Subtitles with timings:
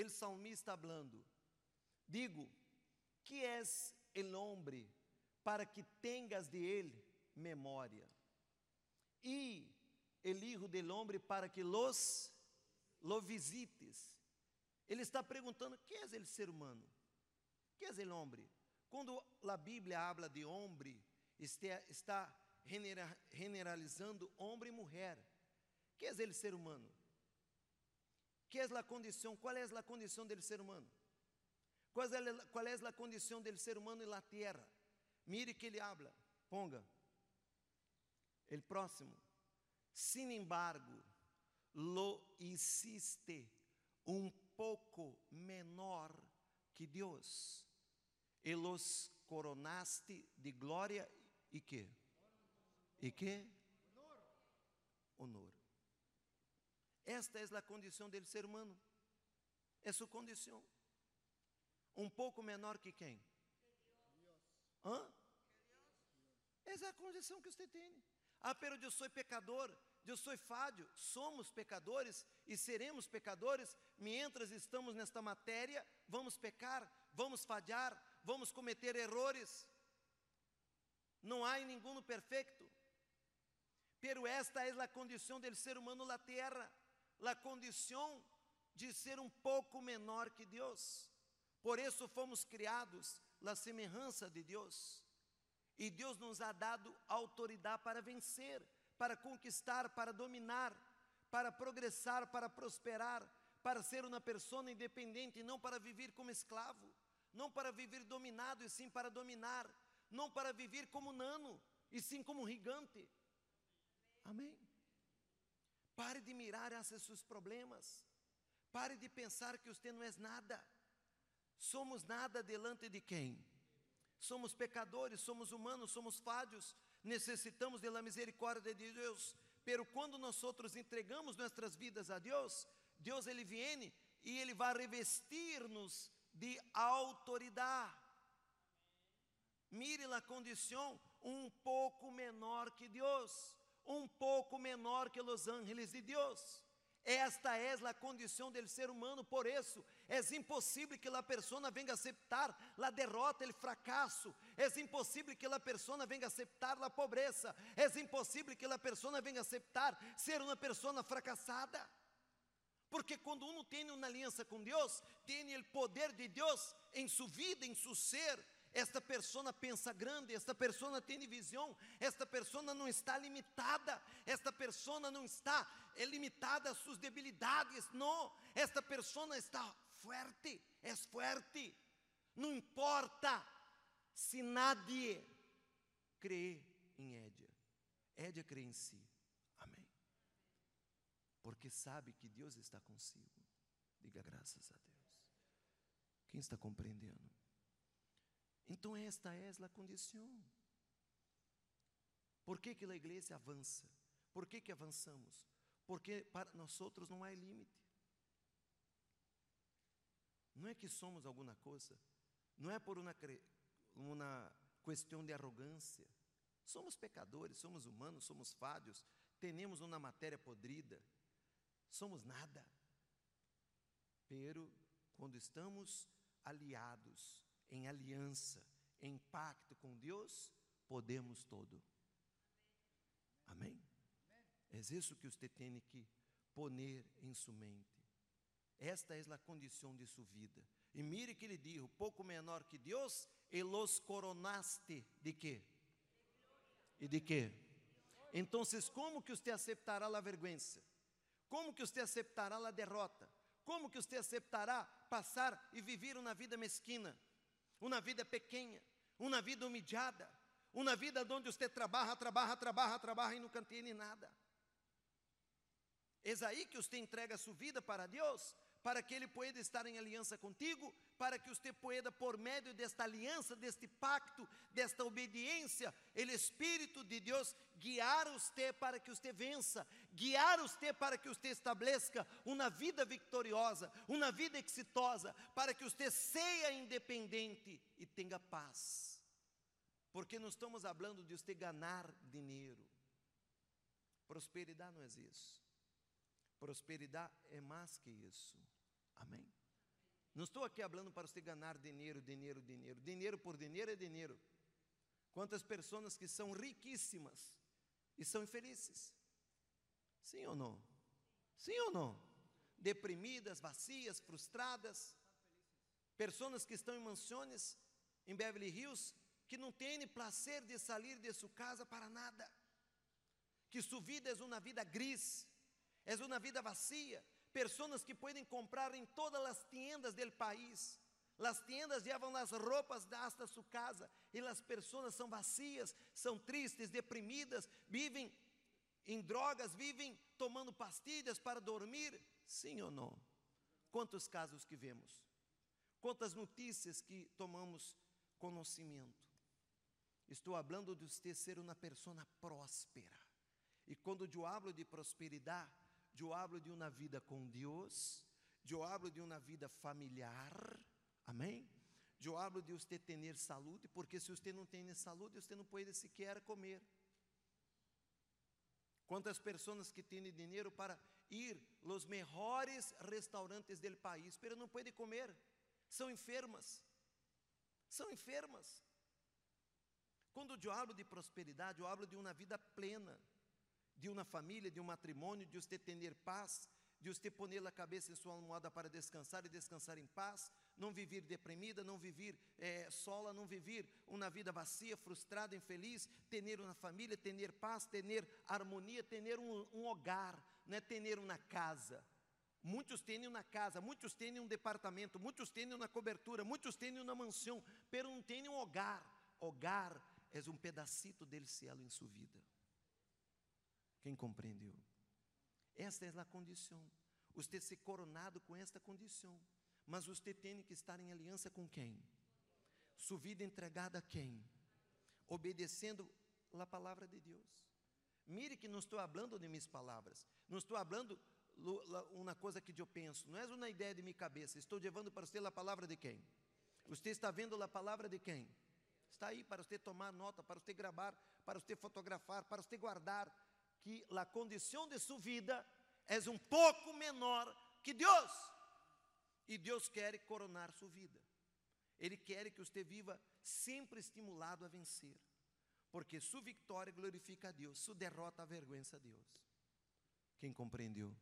[0.00, 1.22] el salmista hablando,
[2.06, 2.48] digo,
[3.24, 4.88] que és el hombre
[5.42, 7.04] para que tengas de ele
[7.34, 8.06] memória,
[9.22, 9.66] e
[10.22, 12.32] el hijo del hombre para que los
[13.02, 14.14] lo visites.
[14.88, 16.84] Ele está perguntando: que é ele ser humano?
[17.76, 18.48] Que é ele homem?
[18.90, 21.00] Quando a Bíblia habla de homem,
[21.38, 22.34] está
[23.32, 25.18] generalizando homem e mulher.
[25.96, 26.90] Que é ele ser humano?
[28.50, 29.36] Que é a condição?
[29.36, 30.86] Qual é a condição dele ser humano?
[31.92, 34.68] Qual é, qual é a condição dele ser humano na terra?
[35.26, 36.12] Mire que ele habla.
[36.48, 36.84] Ponga.
[38.50, 39.16] El próximo.
[39.92, 41.02] Sin embargo,
[41.74, 43.48] lo hiciste
[44.06, 46.10] um pouco menor
[46.74, 47.66] que Deus,
[48.42, 51.08] e los coronaste de glória
[51.52, 51.88] e que?
[53.00, 53.46] E que?
[53.94, 54.36] Honor.
[55.18, 55.59] Honor.
[57.18, 58.74] Esta é a condição dele ser humano.
[59.82, 60.62] É sua condição.
[61.96, 63.16] Um pouco menor que quem?
[64.84, 64.98] Hã?
[66.64, 67.92] Essa é a condição que você tem.
[68.40, 69.70] Ah, pero eu sou pecador
[70.06, 77.44] eu sou fádio, somos pecadores e seremos pecadores, mientras estamos nesta matéria, vamos pecar, vamos
[77.44, 79.68] falhar, vamos cometer errores.
[81.22, 82.68] Não há nenhum perfeito.
[84.00, 86.72] Pero esta é a condição do ser humano na terra,
[87.28, 88.22] a condição
[88.74, 91.10] de ser um pouco menor que Deus.
[91.62, 95.04] Por isso fomos criados na semelhança de Deus.
[95.78, 98.66] E Deus nos ha dado autoridade para vencer
[99.00, 100.70] para conquistar, para dominar,
[101.30, 103.22] para progressar, para prosperar,
[103.62, 106.86] para ser uma pessoa independente, não para viver como escravo,
[107.32, 109.66] não para viver dominado, e sim para dominar,
[110.10, 111.58] não para viver como nano,
[111.90, 113.08] e sim como gigante.
[114.24, 114.54] Amém?
[116.00, 117.86] Pare de mirar esses seus problemas,
[118.76, 120.58] pare de pensar que você não é nada.
[121.58, 123.28] Somos nada delante de quem?
[124.18, 130.74] Somos pecadores, somos humanos, somos falhos, necessitamos da misericórdia de Deus, pero quando nós outros
[130.74, 132.66] entregamos nossas vidas a Deus,
[132.98, 133.92] Deus ele vem
[134.24, 137.94] e ele vai revestir-nos de autoridade.
[139.70, 140.88] Mire a condição
[141.20, 143.32] um pouco menor que Deus,
[143.84, 144.29] um pouco
[144.60, 146.62] menor que os ángeles de Deus.
[147.04, 151.94] Esta é a condição do ser humano, por isso é impossível que a pessoa venha
[151.94, 157.86] aceitar a derrota, o fracasso, é impossível que a pessoa venha aceitar a pobreza, é
[157.98, 161.80] impossível que a pessoa venha aceitar ser uma pessoa fracassada.
[162.90, 167.28] Porque quando uno tem uma aliança com Deus, tem o poder de Deus em sua
[167.28, 172.86] vida, em seu ser, esta pessoa pensa grande, esta pessoa tem visão, esta pessoa não
[172.86, 175.66] está limitada, esta pessoa não está
[175.96, 181.74] é limitada às suas debilidades, não, esta pessoa está forte, é forte,
[182.36, 183.44] não importa
[184.14, 185.22] se nadie
[186.20, 186.62] crê
[186.96, 187.50] em Édia,
[188.16, 189.02] Édia crê em si,
[189.58, 189.88] amém,
[191.42, 193.44] porque sabe que Deus está consigo,
[194.00, 194.90] diga graças a Deus,
[196.30, 197.39] quem está compreendendo?
[198.70, 200.44] Então esta é a condição.
[202.44, 203.90] Por que, que a igreja avança?
[204.32, 205.44] Por que, que avançamos?
[205.84, 207.84] Porque para nós outros não há limite.
[210.54, 211.98] Não é que somos alguma coisa,
[212.58, 213.14] não é por uma,
[213.94, 214.52] uma
[214.84, 216.06] questão de arrogância.
[216.64, 219.04] Somos pecadores, somos humanos, somos falhos,
[219.40, 221.02] temos uma matéria podrida,
[221.88, 222.64] somos nada.
[224.28, 224.72] Pero
[225.16, 226.08] quando estamos
[226.44, 228.62] aliados em aliança,
[229.00, 230.52] em pacto com Deus,
[230.86, 231.82] podemos todo.
[233.46, 233.80] Amém?
[234.72, 236.06] É isso que você tem que
[236.54, 238.00] poner em sua mente.
[238.78, 240.64] Esta é a condição de sua vida.
[240.94, 245.62] E mire que ele dijo, pouco menor que Deus, e los coronaste de quê?
[246.98, 247.52] E de quê?
[248.32, 248.62] Então,
[248.94, 250.56] como que você aceitará a vergonha?
[251.48, 253.28] Como que você aceitará a derrota?
[253.64, 257.16] Como que você aceitará passar e viver uma vida mesquina?
[257.80, 258.80] Uma vida pequena,
[259.18, 260.30] uma vida humilhada,
[260.72, 264.30] uma vida onde você trabalha, trabalha, trabalha, trabalha e nunca tem nada.
[266.24, 269.98] É aí que você entrega sua vida para Deus, para que Ele pueda estar em
[269.98, 276.20] aliança contigo, para que você pueda, por meio desta aliança, deste pacto, desta obediência, o
[276.20, 282.26] Espírito de Deus guiar você para que você vença, guiar você para que você estabeleça
[282.44, 289.20] uma vida vitoriosa, uma vida exitosa, para que você seja independente e tenha paz.
[290.12, 292.84] Porque não estamos falando de você ganhar dinheiro.
[294.26, 295.69] Prosperidade não é isso.
[296.60, 298.56] Prosperidade é mais que isso.
[299.16, 299.50] Amém?
[300.34, 303.00] Não estou aqui falando para você ganhar dinheiro, dinheiro, dinheiro.
[303.00, 304.38] Dinheiro por dinheiro é dinheiro.
[305.32, 307.56] Quantas pessoas que são riquíssimas
[308.18, 309.12] e são infelizes?
[310.22, 310.80] Sim ou não?
[311.56, 312.10] Sim ou não?
[312.76, 315.16] Deprimidas, vazias, frustradas.
[316.16, 317.78] Pessoas que estão em mansões
[318.26, 319.14] em Beverly Hills
[319.48, 322.48] que não têm prazer de sair de sua casa para nada.
[323.70, 325.46] Que sua vida é uma vida gris,
[326.18, 327.22] é uma vida vazia.
[327.52, 330.98] Pessoas que podem comprar em todas as tiendas do país.
[331.38, 336.88] As tiendas levam as roupas hasta sua casa e as pessoas são vazias, são tristes,
[336.88, 338.32] deprimidas, vivem
[339.06, 342.20] em drogas, vivem tomando pastilhas para dormir.
[342.46, 343.16] Sim ou não?
[343.90, 345.24] Quantos casos que vemos?
[346.00, 347.96] Quantas notícias que tomamos
[348.38, 349.30] conhecimento?
[350.28, 353.18] Estou falando de você ser uma pessoa próspera.
[353.86, 355.72] E quando eu hablo de prosperidade,
[356.18, 358.22] eu hablo de uma vida com Deus,
[358.68, 360.80] eu hablo de uma vida familiar,
[361.26, 361.68] amém?
[362.22, 365.92] Eu hablo de você ter saúde, porque se você não tem saúde, você não pode
[365.94, 366.82] sequer comer.
[369.06, 374.92] Quantas pessoas que têm dinheiro para ir aos melhores restaurantes do país, mas não podem
[374.92, 375.34] comer,
[375.88, 376.84] são enfermas,
[377.88, 378.84] são enfermas.
[380.32, 383.18] Quando eu hablo de prosperidade, eu hablo de uma vida plena,
[384.00, 386.68] de uma família, de um matrimônio, de você ter paz,
[387.00, 390.92] de você pôr a cabeça em sua almohada para descansar e descansar em paz, não
[390.92, 396.74] viver deprimida, não viver é, sola, não viver uma vida vazia, frustrada, infeliz, ter uma
[396.74, 398.04] família, ter paz, ter
[398.46, 402.04] harmonia, ter um, um hogar, né, ter uma casa.
[402.62, 407.14] Muitos têm uma casa, muitos têm um departamento, muitos têm uma cobertura, muitos têm uma
[407.14, 409.02] mansão, pero não têm um hogar.
[409.40, 409.98] Hogar
[410.32, 412.38] és um pedacito del cielo em sua vida.
[414.00, 414.74] Quem compreendeu?
[415.76, 416.82] Esta é a condição.
[417.34, 419.38] Você ser coronado com esta condição.
[419.86, 422.02] Mas você tem que estar em aliança com quem?
[422.96, 424.44] Sua vida entregada a quem?
[425.26, 426.12] Obedecendo
[426.52, 427.48] a palavra de Deus.
[428.26, 430.28] Mire que não estou falando de minhas palavras.
[430.48, 431.18] Não estou falando
[432.10, 433.28] uma coisa que eu penso.
[433.28, 434.58] Não é uma ideia de minha cabeça.
[434.58, 436.22] Estou levando para você a palavra de quem?
[436.86, 438.48] Você está vendo a palavra de quem?
[439.08, 441.14] Está aí para você tomar nota, para você gravar,
[441.44, 443.32] para você fotografar, para você guardar
[443.80, 445.66] que a condição de sua vida
[446.06, 447.46] é um pouco menor
[447.82, 448.32] que Deus.
[449.48, 451.20] E Deus quer coronar sua vida.
[451.98, 455.16] Ele quer que você viva sempre estimulado a vencer.
[455.90, 459.28] Porque sua vitória glorifica a Deus, sua derrota avergüenza a Deus.
[460.38, 461.14] Quem compreendeu?